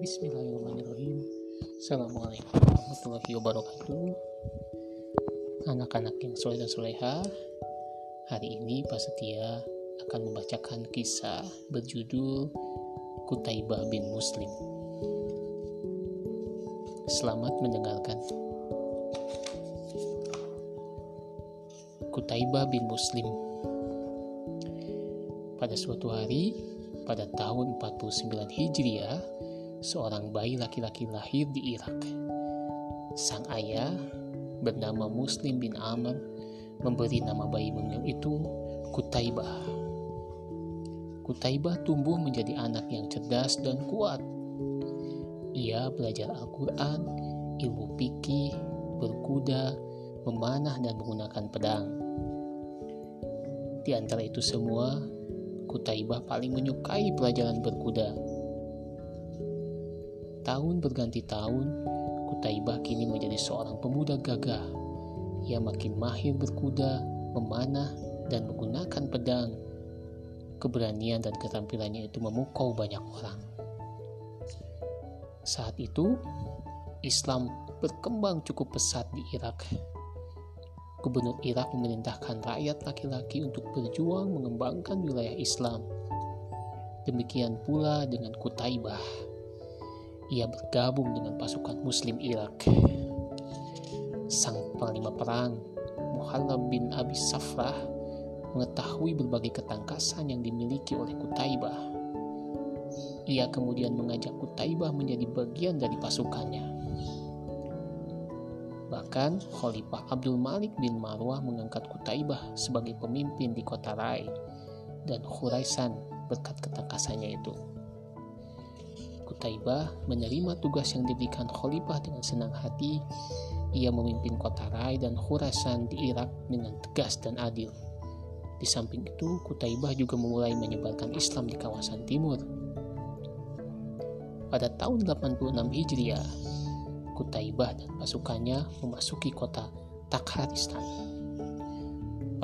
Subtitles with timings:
[0.00, 1.20] Bismillahirrahmanirrahim.
[1.76, 4.04] Assalamualaikum warahmatullahi wabarakatuh.
[5.68, 7.20] Anak-anak yang soleh dan soleha
[8.32, 9.60] Hari ini Pak Setia
[10.08, 12.48] akan membacakan kisah berjudul
[13.28, 14.48] Kutaibah bin Muslim.
[17.20, 18.16] Selamat mendengarkan.
[22.08, 23.28] Kutaibah bin Muslim.
[25.60, 26.56] Pada suatu hari
[27.04, 29.18] pada tahun 49 Hijriah,
[29.80, 32.04] seorang bayi laki-laki lahir di Irak.
[33.16, 33.90] Sang ayah
[34.60, 36.20] bernama Muslim bin Amr
[36.84, 38.44] memberi nama bayi mungil itu
[38.92, 39.64] Kutaibah.
[41.24, 44.20] Kutaibah tumbuh menjadi anak yang cerdas dan kuat.
[45.56, 47.00] Ia belajar Al-Quran,
[47.64, 48.52] ilmu fikih,
[49.00, 49.74] berkuda,
[50.28, 51.86] memanah dan menggunakan pedang.
[53.80, 55.00] Di antara itu semua,
[55.70, 58.39] Kutaibah paling menyukai pelajaran berkuda.
[60.46, 61.66] Tahun berganti tahun,
[62.30, 64.62] Kutaibah kini menjadi seorang pemuda gagah.
[65.48, 67.02] Ia makin mahir berkuda,
[67.34, 67.90] memanah,
[68.30, 69.50] dan menggunakan pedang.
[70.60, 73.40] Keberanian dan ketampilannya itu memukau banyak orang.
[75.42, 76.20] Saat itu,
[77.00, 77.48] Islam
[77.80, 79.64] berkembang cukup pesat di Irak
[81.00, 85.80] Gubernur Irak memerintahkan rakyat laki-laki untuk berjuang mengembangkan wilayah Islam.
[87.08, 89.00] Demikian pula dengan Kutaibah.
[90.30, 92.62] Ia bergabung dengan pasukan Muslim Irak.
[94.30, 95.58] Sang panglima perang,
[96.14, 97.74] Muhallab bin Abi Safrah,
[98.54, 101.74] mengetahui berbagai ketangkasan yang dimiliki oleh Kutaibah.
[103.26, 106.62] Ia kemudian mengajak Kutaibah menjadi bagian dari pasukannya.
[108.86, 114.30] Bahkan Khalifah Abdul Malik bin Marwah mengangkat Kutaibah sebagai pemimpin di kota Rai
[115.10, 115.90] dan Khuraisan
[116.30, 117.79] berkat ketangkasannya itu.
[119.40, 123.00] Kutaibah menerima tugas yang diberikan Khalifah dengan senang hati.
[123.72, 127.72] Ia memimpin kota Rai dan Khurasan di Irak dengan tegas dan adil.
[128.60, 132.36] Di samping itu, Kutaibah juga memulai menyebarkan Islam di kawasan timur.
[134.52, 136.26] Pada tahun 86 Hijriah,
[137.16, 139.72] Kutaibah dan pasukannya memasuki kota
[140.12, 140.84] Takharistan.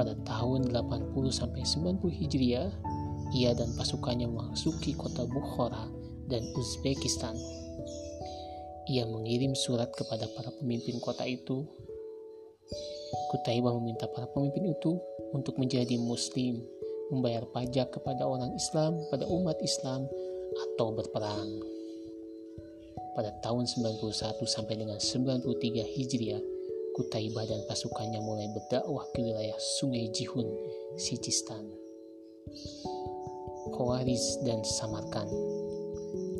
[0.01, 1.13] Pada tahun 80-90
[2.09, 2.73] Hijriah,
[3.37, 7.35] ia dan pasukannya memasuki kota Bukhara dan Uzbekistan.
[8.87, 11.67] Ia mengirim surat kepada para pemimpin kota itu.
[13.35, 14.99] Kutaibah meminta para pemimpin itu
[15.35, 16.63] untuk menjadi muslim,
[17.11, 20.07] membayar pajak kepada orang Islam, pada umat Islam,
[20.57, 21.77] atau berperang
[23.17, 25.49] pada tahun 91 sampai dengan 93
[25.97, 26.43] Hijriah,
[26.93, 30.45] Kutaibah dan pasukannya mulai berdakwah ke wilayah Sungai Jihun,
[31.01, 31.65] Sijistan,
[33.73, 35.56] Khawarizm dan Samarkand.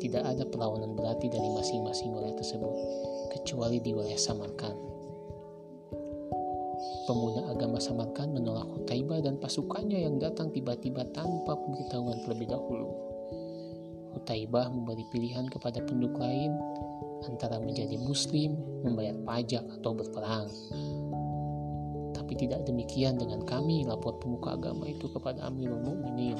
[0.07, 2.71] Tidak ada perlawanan berarti dari masing-masing wilayah tersebut,
[3.35, 4.79] kecuali di wilayah Samarkand.
[7.03, 12.87] Pemuda agama Samarkand menolak Kutaibah dan pasukannya yang datang tiba-tiba tanpa pemberitahuan terlebih dahulu.
[14.15, 16.55] Utaibah memberi pilihan kepada penduduk lain
[17.27, 18.55] antara menjadi muslim,
[18.87, 20.47] membayar pajak, atau berperang.
[22.15, 26.39] Tapi tidak demikian dengan kami, lapor pemuka agama itu kepada Amirul Mukminin.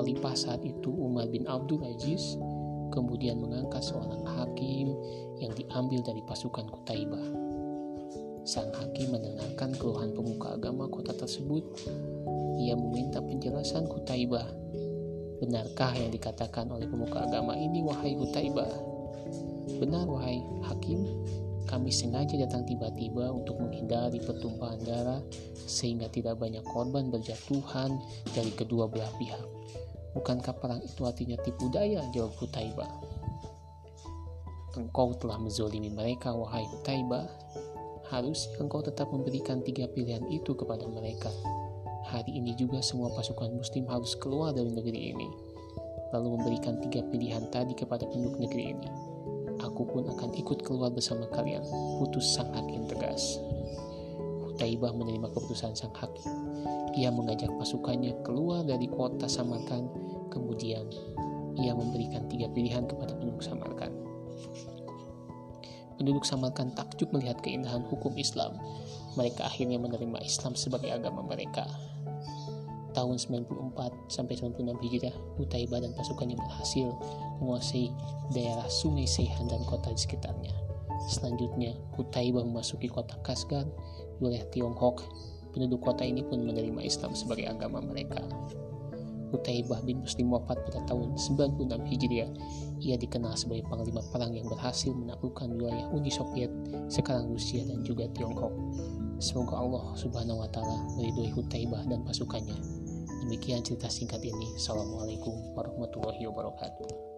[0.00, 2.40] Khalifah saat itu Umar bin Abdul Aziz
[2.88, 4.96] kemudian mengangkat seorang hakim
[5.36, 7.20] yang diambil dari pasukan Kutaibah.
[8.48, 11.84] Sang hakim mendengarkan keluhan pemuka agama kota tersebut.
[12.64, 14.48] Ia meminta penjelasan Kutaibah
[15.40, 18.72] Benarkah yang dikatakan oleh pemuka agama ini, wahai Hutaibah?
[19.80, 21.04] Benar, wahai hakim,
[21.64, 25.20] kami sengaja datang tiba-tiba untuk menghindari pertumpahan darah
[25.64, 27.96] sehingga tidak banyak korban berjatuhan
[28.36, 29.46] dari kedua belah pihak.
[30.16, 32.02] Bukankah perang itu artinya tipu daya?
[32.10, 32.90] Jawab Hutaibah.
[34.78, 37.26] Engkau telah menzolimi mereka, wahai Hutaibah.
[38.10, 41.30] Harus engkau tetap memberikan tiga pilihan itu kepada mereka
[42.10, 45.30] hari ini juga semua pasukan muslim harus keluar dari negeri ini,
[46.10, 48.88] lalu memberikan tiga pilihan tadi kepada penduduk negeri ini.
[49.62, 51.62] Aku pun akan ikut keluar bersama kalian,
[52.02, 53.38] putus sang hakim tegas.
[54.42, 56.26] Hutaibah menerima keputusan sang hakim.
[56.98, 59.86] Ia mengajak pasukannya keluar dari kota Samarkand,
[60.30, 60.86] kemudian
[61.58, 63.92] ia memberikan tiga pilihan kepada penduduk Samarkand.
[66.00, 68.56] Penduduk Samarkand takjub melihat keindahan hukum Islam.
[69.18, 71.66] Mereka akhirnya menerima Islam sebagai agama mereka
[72.92, 76.90] tahun 94 sampai 96 Hijriah, Utaibah dan pasukannya berhasil
[77.38, 77.88] menguasai
[78.34, 80.52] daerah Sungai Seihan dan kota di sekitarnya.
[81.08, 83.64] Selanjutnya, Utaibah memasuki kota Kasgar,
[84.20, 85.06] wilayah Tiongkok.
[85.50, 88.22] Penduduk kota ini pun menerima Islam sebagai agama mereka.
[89.30, 92.30] Utaibah bin Muslim wafat pada tahun 96 Hijriah.
[92.80, 96.50] Ia dikenal sebagai panglima perang yang berhasil menaklukkan wilayah Uni Soviet,
[96.90, 98.52] sekarang Rusia dan juga Tiongkok.
[99.20, 102.56] Semoga Allah Subhanahu wa taala meridhoi Utaibah dan pasukannya.
[103.26, 104.56] Demikian cerita singkat ini.
[104.56, 107.09] Assalamualaikum warahmatullahi wabarakatuh.